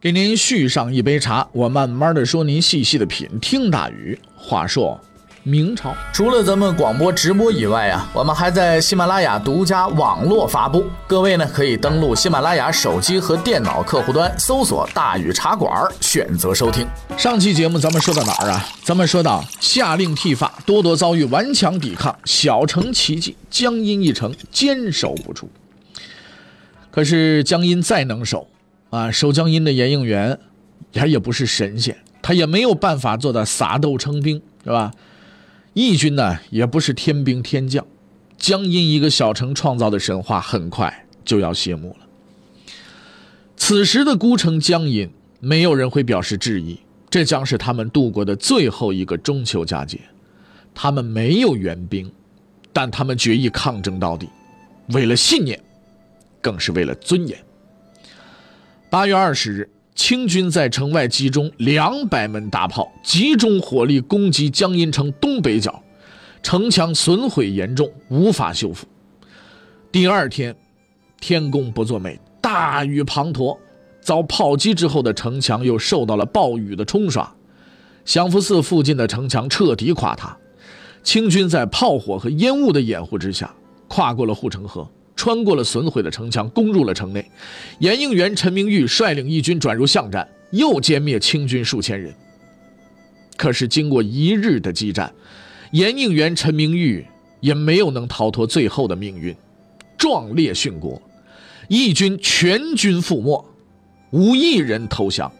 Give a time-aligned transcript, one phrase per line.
[0.00, 3.28] 给您续上一杯茶，我慢慢的说，您细细的品。
[3.40, 5.00] 听大禹话说，
[5.42, 10.84] 明朝除了咱们广播直播以外啊，我们还在喜马拉雅独家网络发布。
[11.08, 15.68] 各位呢，可以登录喜马拉雅手机和电脑客户端，搜索“大禹茶馆”，
[16.00, 16.86] 选择收听。
[17.16, 18.64] 上期节目咱们说到哪儿啊？
[18.84, 25.50] 咱们说到下令剃发，多多遭遇顽强抵抗，小城奇迹，江阴一城坚守不住。
[26.92, 28.46] 可是江阴再能守。
[28.90, 30.38] 啊，守江阴的严应元，
[30.92, 34.92] 他也不是神仙，他也没有办法做到撒豆成兵，是吧？
[35.74, 37.86] 义军呢，也不是天兵天将，
[38.38, 42.06] 江阴一个小城创造的神话很快就要谢幕了。
[43.56, 50.00] 此时的孤城江阴，没有人会表示质疑，这将是他们度过的最后一个中秋佳节。
[50.74, 52.10] 他们没有援兵，
[52.72, 54.28] 但他们决意抗争到底，
[54.88, 55.60] 为了信念，
[56.40, 57.38] 更是为了尊严。
[58.90, 65.82] 八月二十日，清军在城外集中两百门大炮，集中火力攻击江阴城东北角，
[66.42, 68.86] 城墙损毁严重，无法修复。
[69.92, 70.56] 第二天，
[71.20, 73.58] 天公不作美，大雨滂沱，
[74.00, 77.30] 遭炮击之后的城墙又受到了暴雨的冲刷，
[78.06, 80.34] 享福寺附近的城墙彻底垮塌。
[81.02, 83.54] 清军在炮火和烟雾的掩护之下，
[83.86, 84.88] 跨过了护城河。
[85.18, 87.28] 穿过了损毁的城墙，攻入了城内。
[87.80, 92.14] 严应元、陈明玉率领义军转入巷战，又歼灭清军数千人。
[93.36, 95.12] 可是经过一日的激战，
[95.72, 97.04] 严应元、陈明玉
[97.40, 99.34] 也没有能逃脱最后的命运，
[99.98, 101.02] 壮烈殉国。
[101.66, 103.44] 义军全军覆没，
[104.12, 105.32] 无一人投降。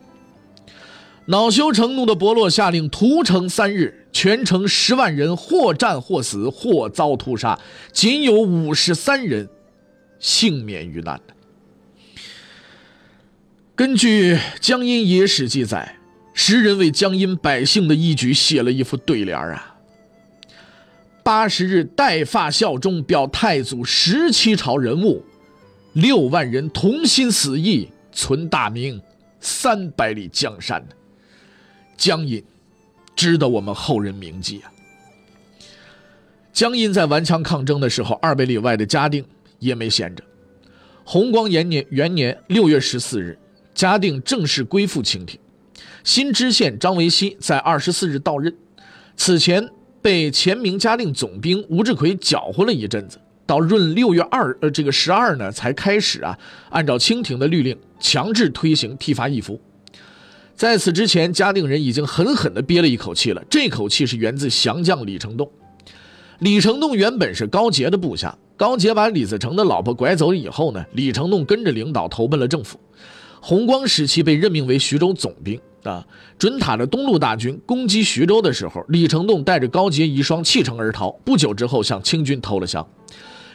[1.26, 7.56] 恼羞成怒的伯洛下令屠城三日，全城十万人或战或死，或遭屠杀，
[7.92, 9.48] 仅有五十三人。
[10.18, 11.34] 幸免于难的。
[13.74, 15.96] 根据《江阴野史》记载，
[16.34, 19.76] 时人为江阴百姓的义举写了一副对联啊
[21.22, 25.22] ：“八十日带发效忠，表太祖十七朝人物；
[25.92, 29.00] 六万人同心死义，存大明
[29.40, 30.84] 三百里江山。”
[31.96, 32.42] 江阴
[33.14, 34.70] 值得我们后人铭记啊！
[36.52, 39.24] 江阴在顽强抗争的时候，二百里外的嘉定。
[39.58, 40.22] 也没闲着。
[41.04, 43.38] 弘光元年元年六月十四日，
[43.74, 45.38] 嘉定正式归附清廷。
[46.04, 48.54] 新知县张维熙在二十四日到任，
[49.16, 49.68] 此前
[50.00, 56.38] 被前明嘉定总兵吴志奎搅和了一阵子，到闰六月二呃这个十二呢才开始啊，
[56.70, 59.60] 按照清廷的律令强制推行剃发易服。
[60.54, 65.50] 在此之前，嘉定人已经狠狠地憋了一口气了，这口气是源自降将李成栋。
[66.40, 68.36] 李成栋原本是高杰的部下。
[68.58, 72.76] 高杰把李自成的老婆拐走以后呢，李成栋跟着领导投奔了政府。
[73.40, 76.04] 弘光时期被任命为徐州总兵啊，
[76.36, 81.08] 准塔的东路大军攻击徐州的时候，李成栋带着高杰遗孀弃城而逃。
[81.24, 82.84] 不久之后向清军投了降。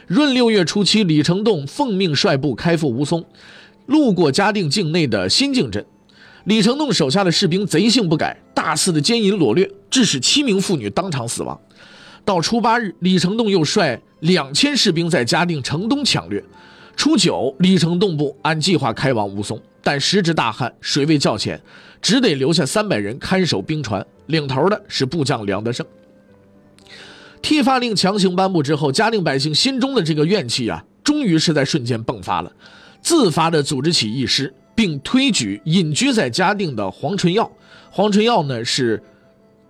[0.08, 3.22] 闰六月初七，李成栋奉命率部开赴吴淞，
[3.84, 5.84] 路过嘉定境内的新境镇，
[6.44, 11.60] 李成栋手下的士兵贼性不改，大肆的奸淫掳掠，致使七名妇女当场死亡。
[12.24, 16.42] 到初八日，李成栋又率两千士兵在嘉定城东抢掠。
[16.96, 21.60] 初九，李成栋部按计划开往吴淞，但时值大旱，水位较浅，
[22.00, 24.04] 只得留下三百人看守兵船。
[24.26, 25.84] 领头的是部将梁德胜。
[27.42, 32.50] 剃发令强行颁布之后，嘉定百姓心中的这个怨气啊，终于是在瞬间迸发了，
[33.02, 37.50] 自发的组织起义师，并推举隐居在嘉定的黄纯耀。
[37.90, 39.02] 黄纯耀呢是。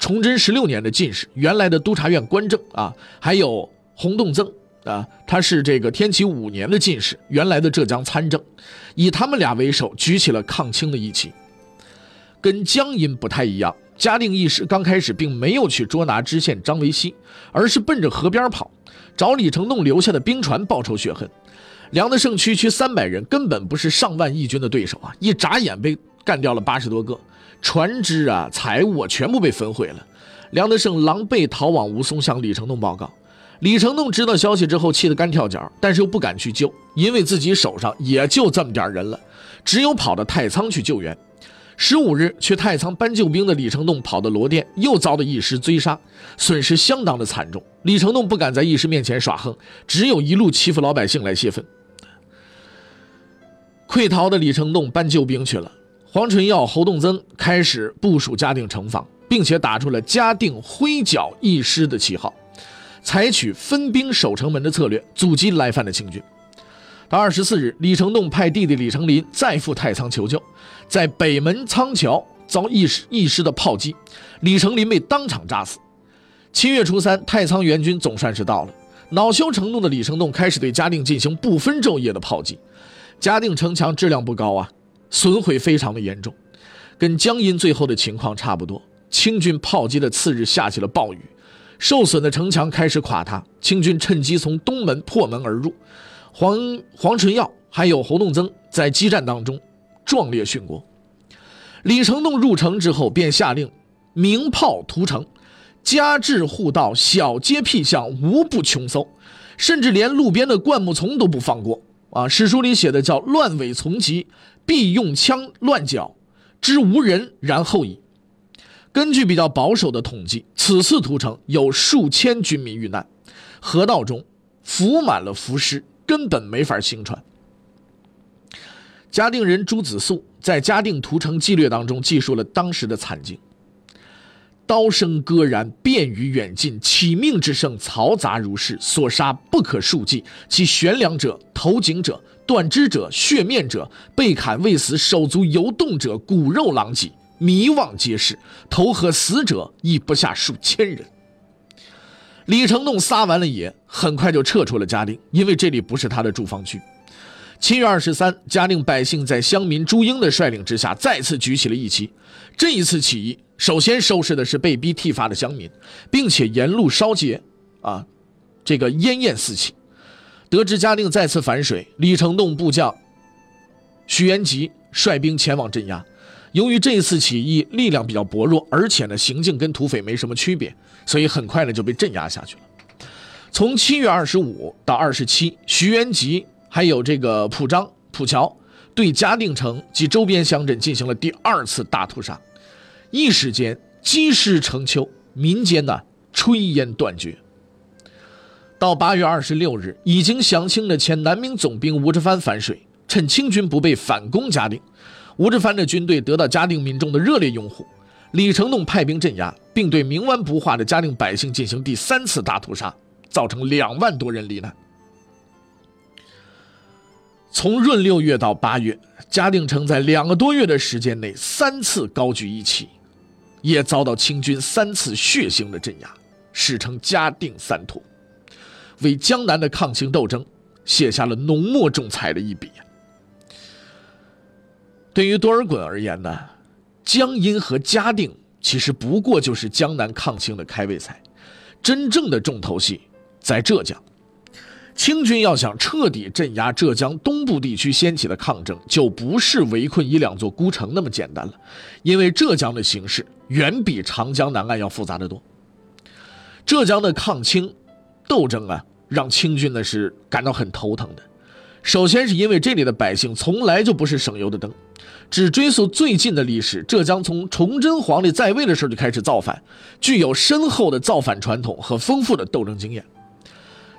[0.04, 4.46] 崇祯十六年的进士，原来的督察院官正啊，还有洪洞曾
[4.84, 8.38] 啊，他是这个天启五年的进士，原来的浙江参政，
[8.94, 11.32] 以他们俩为首，举起了抗清的义旗。
[12.42, 17.14] 跟江阴不太一样，嘉定义士刚开始并没有去捉拿知县张维熙，
[17.50, 18.70] 而是奔着河边跑，
[19.16, 21.26] 找李成栋留下的兵船报仇雪恨。
[21.92, 25.14] 梁德胜区区三百人，根本不是上万义军的对手啊！
[25.18, 27.18] 一眨眼被干掉了八十多个。
[27.64, 30.06] 船只啊，财物啊，全部被焚毁了。
[30.50, 33.10] 梁德胜狼狈逃往吴淞，向李成栋报告。
[33.60, 39.18] 李成栋知道消息之后，气得干跳脚，但是又不敢去救，因为自己手上也就这么点人了，
[39.64, 41.16] 只有跑到太仓去救援。
[41.78, 45.98] 十五日去太仓搬救兵的李成栋跑到罗店，又遭到义师追杀，
[46.36, 47.60] 损失相当的惨重。
[47.84, 49.56] 李成栋不敢在义师面前耍横，
[49.86, 51.64] 只有一路欺负老百姓来泄愤。
[53.88, 55.72] 溃逃的李成栋搬救兵去了，
[56.14, 62.32] 黄纯耀、侯栋增开始部署嘉定城防，并且打出了嘉定挥剿义师的旗号，
[63.02, 66.22] 采取分兵守城门的策略，阻击来犯的清军。
[67.08, 70.40] 到二十四日，李成栋派弟弟李成林再赴太仓求救，
[70.86, 73.96] 在北门仓桥遭义师义师的炮击，
[74.42, 75.80] 李成林被当场炸死。
[76.52, 78.72] 七月初三，太仓援军总算是到了。
[79.10, 82.56] 恼羞成怒的李成栋开始对嘉定进行不分昼夜的炮击。
[83.18, 84.70] 嘉定城墙质量不高啊，
[85.14, 86.34] 损毁非常的严重，
[86.98, 88.82] 跟江阴最后的情况差不多。
[89.08, 91.20] 清军炮击的次日下起了暴雨，
[91.78, 95.72] 受损的城墙开始垮塌，清军趁机从东门破门而入。
[96.32, 96.58] 黄
[96.96, 99.60] 黄纯耀还有侯栋增在激战当中
[100.04, 100.84] 壮烈殉国。
[101.84, 103.70] 李成栋入城之后，便下令
[104.14, 105.24] 鸣炮屠城，
[105.84, 109.06] 家至户道、小街僻巷无不穷搜，
[109.56, 111.80] 甚至连路边的灌木丛都不放过
[112.10, 112.26] 啊！
[112.26, 114.26] 史书里写的叫“乱尾丛集，
[114.66, 116.16] 必用枪乱剿，
[116.60, 118.00] 知无人然后矣”。
[118.92, 123.06] 根据比较保守的统计，此次屠城有数千军民遇难，
[123.60, 124.24] 河道中
[124.62, 125.84] 浮满了浮尸。
[126.06, 127.24] 根本没法行船。
[129.10, 133.38] 嘉定人朱子素在《嘉定屠城纪略》当中记述了当时的惨境：
[134.66, 140.22] 刀声割然，遍于远近，起命之声嘈杂如是，所杀不可数计。
[140.46, 148.38] 其悬梁者、头颈者、断肢者、血面者、被砍未死手足游动者，骨肉狼藉，迷望皆是。
[148.68, 151.04] 投河死者亦不下数千人。
[152.46, 156.80] 李成栋撒完了野，很快就撤出了嘉定，因为这里不是他的住房区。
[157.58, 162.10] 七月二十三，嘉定百姓在乡民朱英的率领之下，再次举起了义旗。
[162.56, 165.70] 这一次起义，首先收拾的是被逼剃发的乡民，
[166.10, 167.40] 并且沿路烧劫，
[167.80, 168.04] 啊，
[168.62, 169.72] 这个烟焰四起。
[170.48, 172.94] 得知嘉定再次反水，李成栋部将
[174.06, 176.04] 许元吉率兵前往镇压。
[176.52, 180.72] 由于这次起义力量比较薄弱，而且呢行径跟土匪没什么区别，
[181.04, 182.62] 所以很快呢就被镇压下去了。
[183.50, 188.56] 从七月二十五到二十七，徐元吉还有这个蒲章、蒲桥
[188.94, 192.40] 对嘉定城及周边乡镇进行了第二次大屠杀，
[193.10, 196.00] 一时间积尸成丘，民间呢
[196.32, 197.36] 炊烟断绝。
[198.84, 204.78] 到八月二十六日，已经降清的前南明总兵吴志藩反水，趁清军不备反攻嘉定。
[205.38, 207.86] 吴志藩的军队得到嘉定民众的热烈拥护，
[208.32, 212.94] 李成栋派兵镇压，并对冥顽不化的嘉定百姓进行第三次大屠杀，
[213.30, 214.70] 造成两万多人罹难。
[217.50, 218.98] 从闰六月到八月，
[219.30, 222.90] 嘉定城在两个多月的时间内三次高举义旗，
[223.62, 226.14] 也遭到清军三次血腥的镇压，
[226.52, 228.02] 史称“嘉定三屠”，
[229.00, 230.44] 为江南的抗清斗争
[230.84, 232.70] 写下了浓墨重彩的一笔。
[235.12, 236.38] 对于多尔衮而言呢，
[237.04, 241.22] 江阴和嘉定其实不过就是江南抗清的开胃菜，
[241.82, 243.00] 真正的重头戏
[243.40, 244.00] 在浙江。
[244.96, 251.52] 清军要想彻底镇压浙江东部地区掀起的抗争，就不是围困一两座孤城那么简单了，
[252.04, 255.42] 因为浙江的形势远比长江南岸要复杂得多。
[256.64, 257.74] 浙江的抗清
[258.28, 261.22] 斗争啊，让清军呢是感到很头疼的。
[261.82, 264.72] 首先是因为这里的百姓从来就不是省油的灯。
[265.30, 269.60] 只追溯最近的历史，浙江从崇祯皇帝在位的时候就开始造反，
[270.00, 273.04] 具有深厚的造反传统和丰富的斗争经验。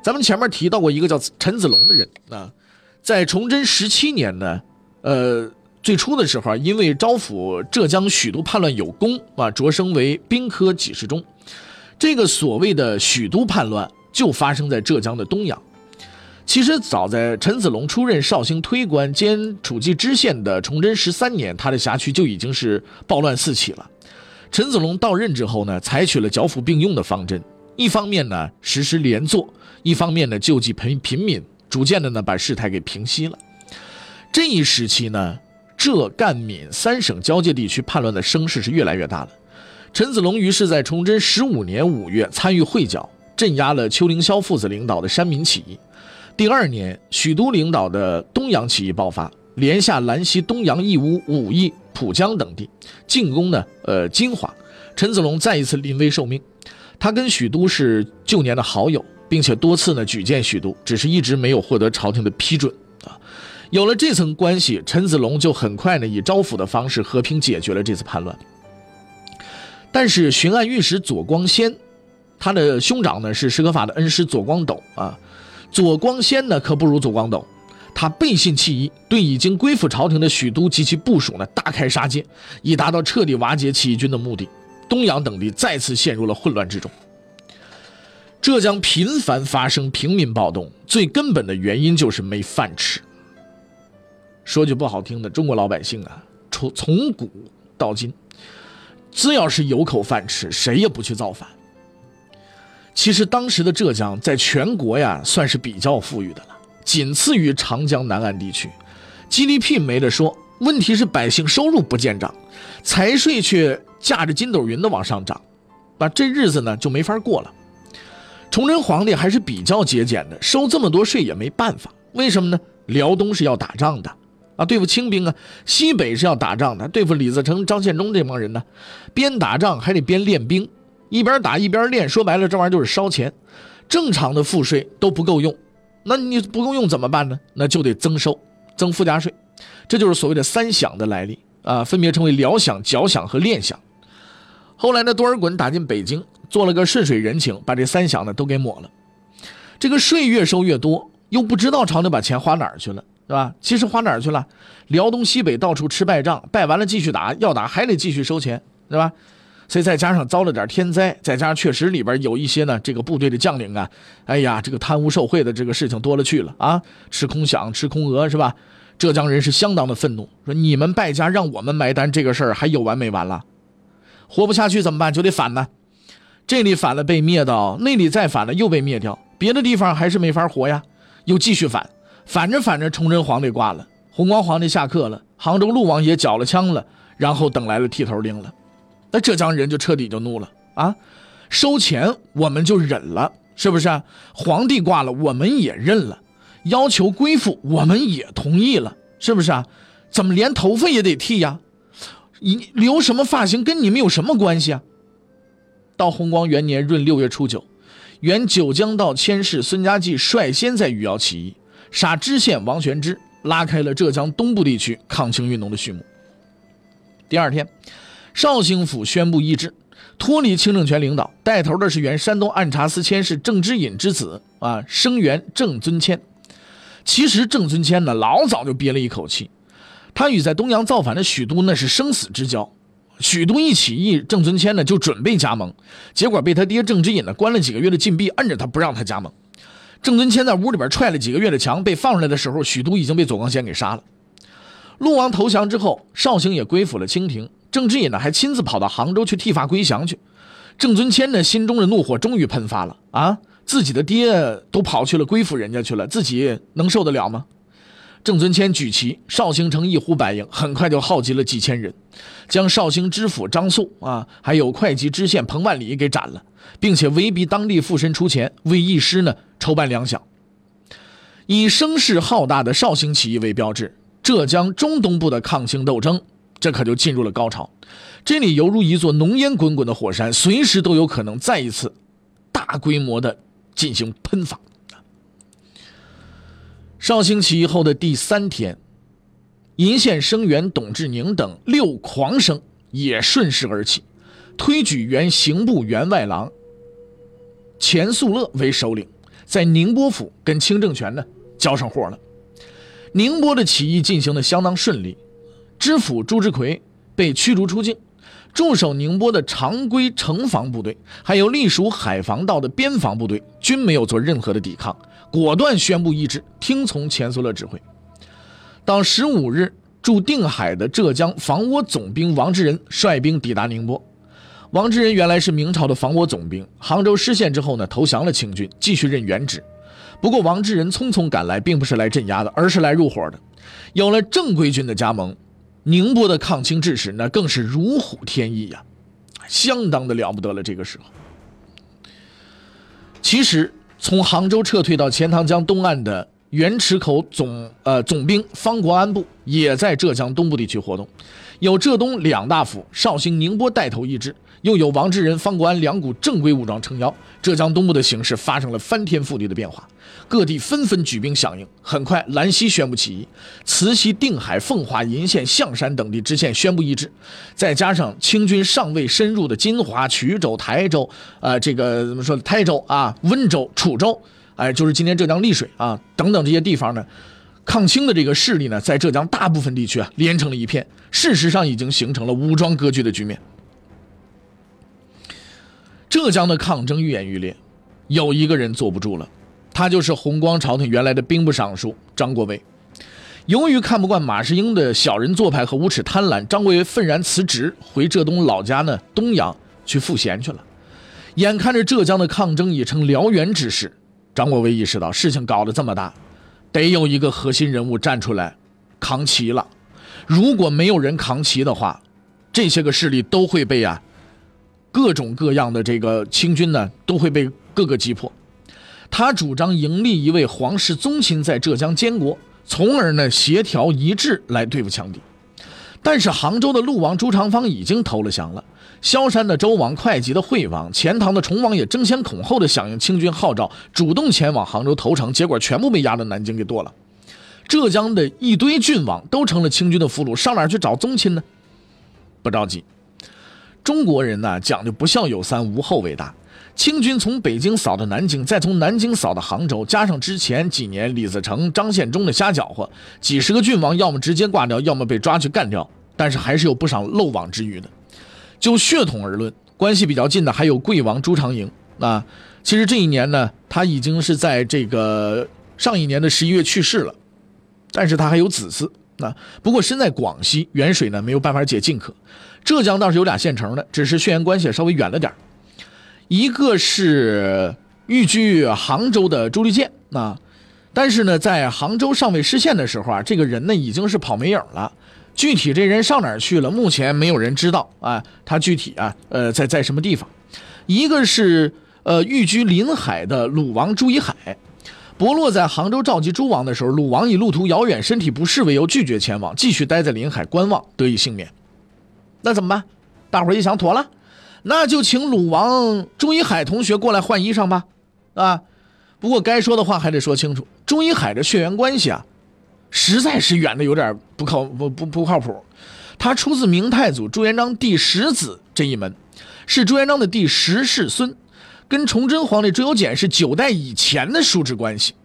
[0.01, 2.51] 咱们前面提到过一个叫陈子龙的人啊，
[3.01, 4.61] 在崇祯十七年呢，
[5.01, 5.51] 呃，
[5.83, 11.23] 最初的时候啊，因为招抚浙江许都叛乱有功啊，擢升为兵科给事中。
[11.99, 15.61] 这个所谓的许都叛乱就发生在浙江的东阳。
[16.45, 23.89] 其实早在陈子龙出任绍兴推官兼处计知县的崇祯十三年，他的辖区就已经是暴乱四起了。
[24.51, 27.43] 陈子龙到任之后呢，采取了剿抚并用的方针，
[27.75, 29.53] 一方面呢实施连坐，
[29.83, 33.37] 一方面呢救济贫贫民，逐渐的呢把事态给平息了。
[34.31, 35.37] 这一时期呢，
[35.75, 39.29] 浙赣闽三省交界地区叛乱的声势是越来越大了。
[39.91, 45.77] 陈子龙于是，在崇祯十五年五月参与会剿，镇压了邱凌霄父子领导的山民起义。
[46.37, 52.69] 第二年，许都领导的东洋起义爆发，连下兰溪、东阳、义乌、武义、浦江等地，
[53.07, 54.53] 进攻呢，呃，金华。
[54.95, 56.41] 陈子龙再一次临危受命，
[56.99, 62.73] 他跟许都是旧年的好友，并且多次呢举荐许都，只是一直没有获得朝廷的批准
[63.05, 63.19] 啊。
[63.71, 68.37] 有了这层关系，陈子龙就很快呢以招抚的方式和平解决了这次叛乱。
[69.91, 71.75] 但是巡按御史左光先，
[72.39, 75.17] 他的兄长呢是石可法的恩师左光斗啊。
[75.71, 77.45] 左光先呢可不如左光斗，
[77.93, 82.25] 他背信弃义，对已经归附朝廷的许都及其部属呢大开杀戒，
[82.61, 84.47] 以达到彻底瓦解起义军的目的。
[84.87, 86.89] 东阳等地再次陷入了混乱之中。
[88.39, 93.01] 浙江频繁发生平民暴动，最根本的原因就是没饭吃。
[94.43, 97.27] 说句不好听的，中国老百姓啊，从从古
[97.75, 98.13] 到今，
[99.11, 101.49] 只要是有口饭吃，谁也不去造反。
[102.95, 108.69] 其实当时的浙江在全国呀，算是比较富裕的了，仅次于长江南岸地区
[109.29, 110.35] ，GDP 没得说。
[110.59, 112.33] 问题是百姓收入不见涨，
[112.81, 115.39] 财税却驾着筋斗云的往上涨，
[115.97, 117.51] 那这日子呢就没法过了。
[118.49, 121.91] 崇祯皇帝还是比较节俭的，收这么多税也没办法。
[122.13, 122.57] 为什么呢？
[122.85, 124.09] 辽东是要打仗的。
[124.55, 125.35] 啊，对付清兵啊，
[125.65, 128.63] 西北是要打仗的，对付李自成、张献忠这帮人呢，
[129.13, 130.69] 边打仗还得边练兵，
[131.09, 133.31] 一边打一边练，说白了这玩意儿就是烧钱，
[133.87, 135.55] 正常的赋税都不够用，
[136.03, 137.39] 那你不够用怎么办呢？
[137.53, 138.39] 那就得增收，
[138.75, 139.33] 增附加税，
[139.87, 143.73] 这就是所谓的三饷的来历啊，分别称为辽饷、缴饷和练饷。
[144.75, 148.89] 后来呢，多尔衮打进北京，做了个顺水人情，把这三饷呢都给抹了，
[149.79, 153.03] 这个税越收越多，又不知道朝廷把钱花哪儿去了。
[153.27, 153.55] 是吧？
[153.59, 154.45] 其实花哪儿去了？
[154.85, 159.11] 辽东西北到处吃败仗，败完了继续打，要打还得继续收钱，是吧？
[159.67, 163.89] 所以再加上遭了点天灾，再加上确实里边有一些呢，这个部队的将领啊，
[164.25, 168.55] 哎呀，这个贪污受贿的这个事情多了去了啊，吃空饷，吃空额，是吧？
[168.97, 173.43] 浙江人是相当的愤怒，说你们败家让我们埋单，这个事儿还有完没完了？
[174.27, 175.11] 活不下去怎么办？
[175.11, 175.67] 就得反呢。
[176.47, 180.81] 这里反了被灭掉，那里再反了又被灭掉，别的地方还是没法活呀，
[181.25, 181.89] 又继续反。
[182.25, 186.85] 反着反着，崇祯皇帝挂了，弘光皇帝下课了，杭州陆王爷缴了枪了，
[187.17, 188.53] 然后等来了剃头令了，
[189.15, 190.93] 那浙江人就彻底就怒了啊！
[191.49, 193.89] 收钱我们就忍了，是不是？
[194.33, 196.19] 皇帝挂了，我们也认了，
[196.65, 199.65] 要求归附我们也同意了，是不是啊？
[200.11, 201.61] 怎么连头发也得剃呀？
[202.41, 204.81] 你留什么发型跟你们有什么关系啊？
[205.95, 207.63] 到弘光元年闰六月初九，
[208.19, 211.55] 原九江道佥事孙家骥率先在余姚起义。
[211.89, 216.03] 杀知县王玄之，拉开了浙江东部地区抗清运动的序幕。
[217.29, 217.65] 第二天，
[218.35, 219.73] 绍兴府宣布易帜，
[220.17, 226.19] 脱离清政权领导，带头的是原山东按察司佥事郑之隐之子啊，生员郑尊谦。
[227.05, 229.49] 其实郑尊谦呢，老早就憋了一口气，
[230.13, 232.69] 他与在东阳造反的许都那是生死之交。
[233.21, 235.73] 许都一起义，郑尊谦呢就准备加盟，
[236.13, 239.31] 结果被他爹郑之隐呢关了几个月的禁闭，摁着他不让他加盟。
[240.03, 244.03] 郑尊谦在屋里边踹了几个月的墙，被放出来的时候，许都已经被左光先给杀了。
[244.97, 247.49] 陆王投降之后，绍兴也归附了清廷。
[247.75, 250.17] 郑之隐呢，还亲自跑到杭州去剃发归降去。
[250.77, 253.37] 郑尊谦呢，心中的怒火终于喷发了啊！
[253.65, 254.31] 自己的爹
[254.71, 257.43] 都跑去了归附人家去了，自己能受得了吗？
[258.23, 261.93] 郑尊谦举旗，绍兴城一呼百应，很快就号集了几千人，
[262.47, 266.41] 将绍兴知府张肃啊，还有会稽知县彭万里给斩了，
[266.79, 270.17] 并且威逼当地富绅出钱为义师呢筹办粮饷。
[271.47, 276.21] 以声势浩大的绍兴起义为标志，浙江中东部的抗清斗争
[276.59, 277.69] 这可就进入了高潮。
[278.23, 281.93] 这里犹如一座浓烟滚滚的火山，随时都有可能再一次
[282.51, 283.37] 大规模的
[283.75, 284.59] 进行喷发。
[286.97, 288.79] 绍兴起义后的第三天，
[289.75, 292.59] 鄞县生员董志宁等六狂生
[292.89, 294.01] 也顺势而起，
[294.57, 296.51] 推举原刑部员外郎
[297.77, 299.07] 钱素乐为首领，
[299.45, 301.23] 在宁波府跟清政权呢
[301.59, 302.17] 交上货了。
[303.11, 305.15] 宁波的起义进行的相当顺利，
[305.77, 306.81] 知府朱之奎
[307.15, 307.95] 被驱逐出境，
[308.53, 314.95] 驻守宁波的常规城防部队，还有隶属海防道的边防部队均没有做任何的抵抗。
[315.31, 317.81] 果断宣布意志，听从钱肃乐指挥。
[318.85, 324.01] 到十五日，驻定海的浙江防倭总兵王之仁率兵抵达宁波。
[324.71, 329.63] 王之仁原来是明朝的防倭总兵，杭州失陷之后呢，投降了清军，继续任原职。
[330.21, 333.39] 不过，王之仁匆匆赶来，并不是来镇压的，而是来入伙的。
[333.93, 335.35] 有了正规军的加盟，
[335.85, 338.83] 宁波的抗清志士那更是如虎添翼呀，
[339.47, 340.61] 相当的了不得了。
[340.61, 341.05] 这个时候，
[343.21, 343.73] 其实。
[343.97, 351.07] 从杭州撤退到钱塘江东岸的袁池口总呃总兵方国安部也在浙江东部地区活动，
[351.59, 359.87] 有浙东两大府绍兴、宁波带头一支，又有王志仁、方国安两股正规武装撑腰，浙江东部的形势发生了翻天覆地的变化，
[360.27, 361.67] 各地纷纷举兵响应。
[361.83, 363.27] 很快，兰溪宣布起义，
[363.63, 367.11] 慈溪、定海、奉化、鄞县、象山等地知县宣布一致，
[367.53, 371.07] 再加上清军尚未深入的金华、衢州、台州，
[371.41, 372.35] 呃，这个怎么说？
[372.37, 374.19] 台州啊，温州、楚州，
[374.55, 377.05] 哎，就是今天浙江丽水啊等等这些地方呢。
[377.63, 383.39] 抗清的这个势力呢，在浙江大部分地区啊连成了一片，事实上已经形成了武装割据的局面。
[386.15, 387.53] 浙江的抗争愈演愈烈，
[388.07, 389.27] 有一个人坐不住了，
[389.73, 392.63] 他就是弘光朝廷原来的兵部尚书张国维。
[393.47, 399.53] 由于看不惯马士英的小人做派和无耻贪婪，张国维愤然辞职，回浙东老家呢东阳
[399.85, 400.63] 去赋闲去了。
[401.33, 403.91] 眼看着浙江的抗争已成燎原之势，
[404.33, 406.13] 张国维意识到事情搞得这么大。
[406.71, 408.55] 得有一个核心人物站出来
[409.01, 409.67] 扛旗了，
[410.25, 412.01] 如果没有人扛旗的话，
[412.53, 414.01] 这些个势力都会被啊
[414.95, 418.31] 各种各样的这个清军呢都会被各个击破。
[419.11, 425.19] 他主张迎立一位皇室宗亲在浙江监国，从而呢协调一致来对付强敌。
[426.01, 428.63] 但是杭州的陆王朱长方已经投了降了。
[429.01, 436.93] 萧山的周王、会稽的惠王、钱塘的崇王也争先恐后的响应清军号召，主动前往杭州投诚，结果全部被压到南京给剁了。
[437.67, 441.43] 浙江的一堆郡王都成了清军的俘虏，上哪去找宗亲呢？
[442.41, 442.81] 不着急，
[443.85, 446.33] 中国人呢讲究不孝有三，无后为大。
[446.75, 452.89] 清军从北京扫到南京，再从南京扫到杭州，加上之前几年李自成、张献忠的瞎搅和，
[453.21, 455.87] 几十个郡王要么直接挂掉，要么被抓去干掉，
[456.17, 457.87] 但是还是有不少漏网之鱼的。
[458.59, 462.25] 就血统而论，关系比较近的还有贵王朱长营啊。
[462.63, 467.13] 其实这一年呢，他已经是在这个上一年的十一月去世了，
[467.91, 468.89] 但是他还有子嗣
[469.23, 469.33] 啊。
[469.61, 472.13] 不过身在广西远水呢，没有办法解近渴。
[472.65, 475.31] 浙江倒是有俩县城的，只是血缘关系稍微远了点
[476.27, 477.75] 一个是
[478.07, 480.37] 寓居杭州的朱立健啊，
[480.91, 484.91] 但是呢，在杭州尚未失陷的时候啊，这个人呢已经是跑没影了。
[485.35, 486.71] 具体这人上哪儿去了？
[486.71, 490.27] 目前没有人知道啊，他具体啊，呃，在在什么地方？
[490.87, 491.71] 一个是
[492.03, 494.57] 呃，寓居临海的鲁王朱一海，
[495.17, 501.47] 伯洛在杭州召集诸王的时候，鲁王以路途遥远、身体不适为由拒绝前往，继续待在临海观望，得以幸免。
[502.45, 502.83] 那怎么办？
[503.31, 504.07] 大伙儿一想，妥了，
[504.61, 507.85] 那就请鲁王朱一海同学过来换衣裳吧。
[508.35, 508.61] 啊，
[509.19, 512.23] 不过该说的话还得说清楚，朱一海的血缘关系啊。
[512.91, 515.65] 实在是远的有点不靠不不不靠谱，
[516.19, 519.13] 他出自明太祖朱元璋第十子这一门，
[519.65, 521.35] 是朱元璋的第十世孙，
[521.87, 525.15] 跟崇祯皇帝朱由检是九代以前的叔侄关系。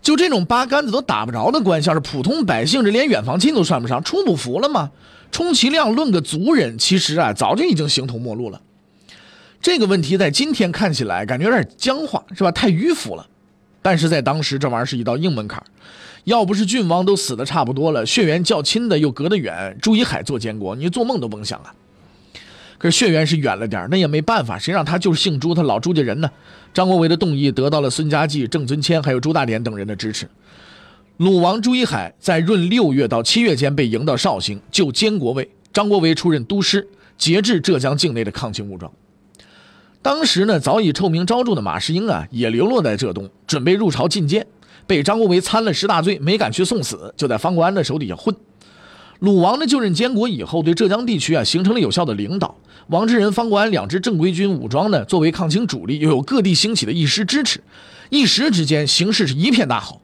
[0.00, 4.90] 就这种八竿子都打不着的关系，是普通百姓，这连远房亲都算不上，出不服了吗？
[5.30, 8.60] 充其量论个族人，其实啊，早就已经形同陌路了。
[9.60, 12.50] 这个问题在今天看起来感觉有点僵化，是吧？
[12.52, 13.26] 太迂腐了。
[13.82, 15.62] 但是在当时，这玩意儿是一道硬门槛
[16.24, 21.74] 要不是郡王都死的差不多了，血缘较亲的又隔得远，朱一海做监国，你做梦都甭想啊！
[22.76, 26.30] 可是血缘是远了点那也没办法，谁让他就是姓朱，他老朱家人呢？
[26.78, 30.28] 张国维的动议得到了孙家骥、郑尊谦还有朱大典等人的支持。
[31.16, 36.86] 鲁王朱一海在闰六月到七月间被迎到绍兴，就监国位，张国维出任都师，
[37.16, 38.92] 节制浙江境内的抗清武装。
[40.00, 44.46] 当时呢，早已臭名昭著的马士英啊，也流落在浙东，准备入朝觐见。
[44.86, 48.32] 被张国维参了十大罪，没敢去送死，就在方国安的手底下混。
[49.20, 52.56] 鲁王呢就任监国以后，对浙江地区啊形成了有效的领导。
[52.86, 57.60] 王志仁、方国安两支正规军武装呢，作为抗清主力，又有各地兴起的一师支持，
[58.10, 60.00] 一时之间形势是一片大好。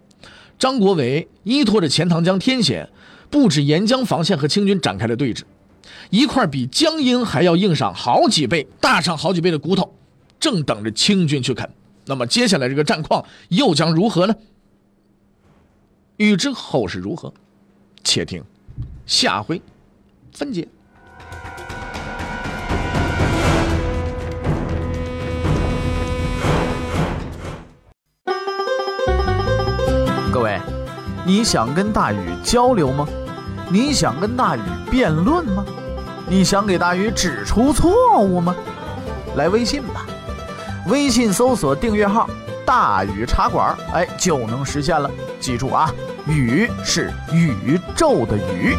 [0.59, 2.89] 张国维依托着钱塘江天险，
[3.31, 5.43] 布置沿江防线和清军展开了对峙。
[6.11, 9.95] 一块比江阴还要硬上好几倍、大上好几倍的骨头，
[10.41, 11.69] 正等着清军去啃。
[12.07, 14.35] 那么接下来这个战况又将如何呢？
[16.17, 17.33] 欲知后事如何，
[18.03, 18.43] 且听
[19.07, 19.61] 下回
[20.33, 20.67] 分解。
[30.33, 30.59] 各位，
[31.25, 33.07] 你想跟大禹交流吗？
[33.69, 35.65] 你想跟大禹辩论吗？
[36.27, 38.55] 你想给大禹指出错误吗？
[39.37, 40.07] 来微信吧，
[40.87, 42.29] 微信搜索订阅号
[42.65, 45.11] “大禹茶馆”，哎，就能实现了。
[45.39, 45.93] 记住啊，
[46.27, 48.75] 宇是宇宙的宇。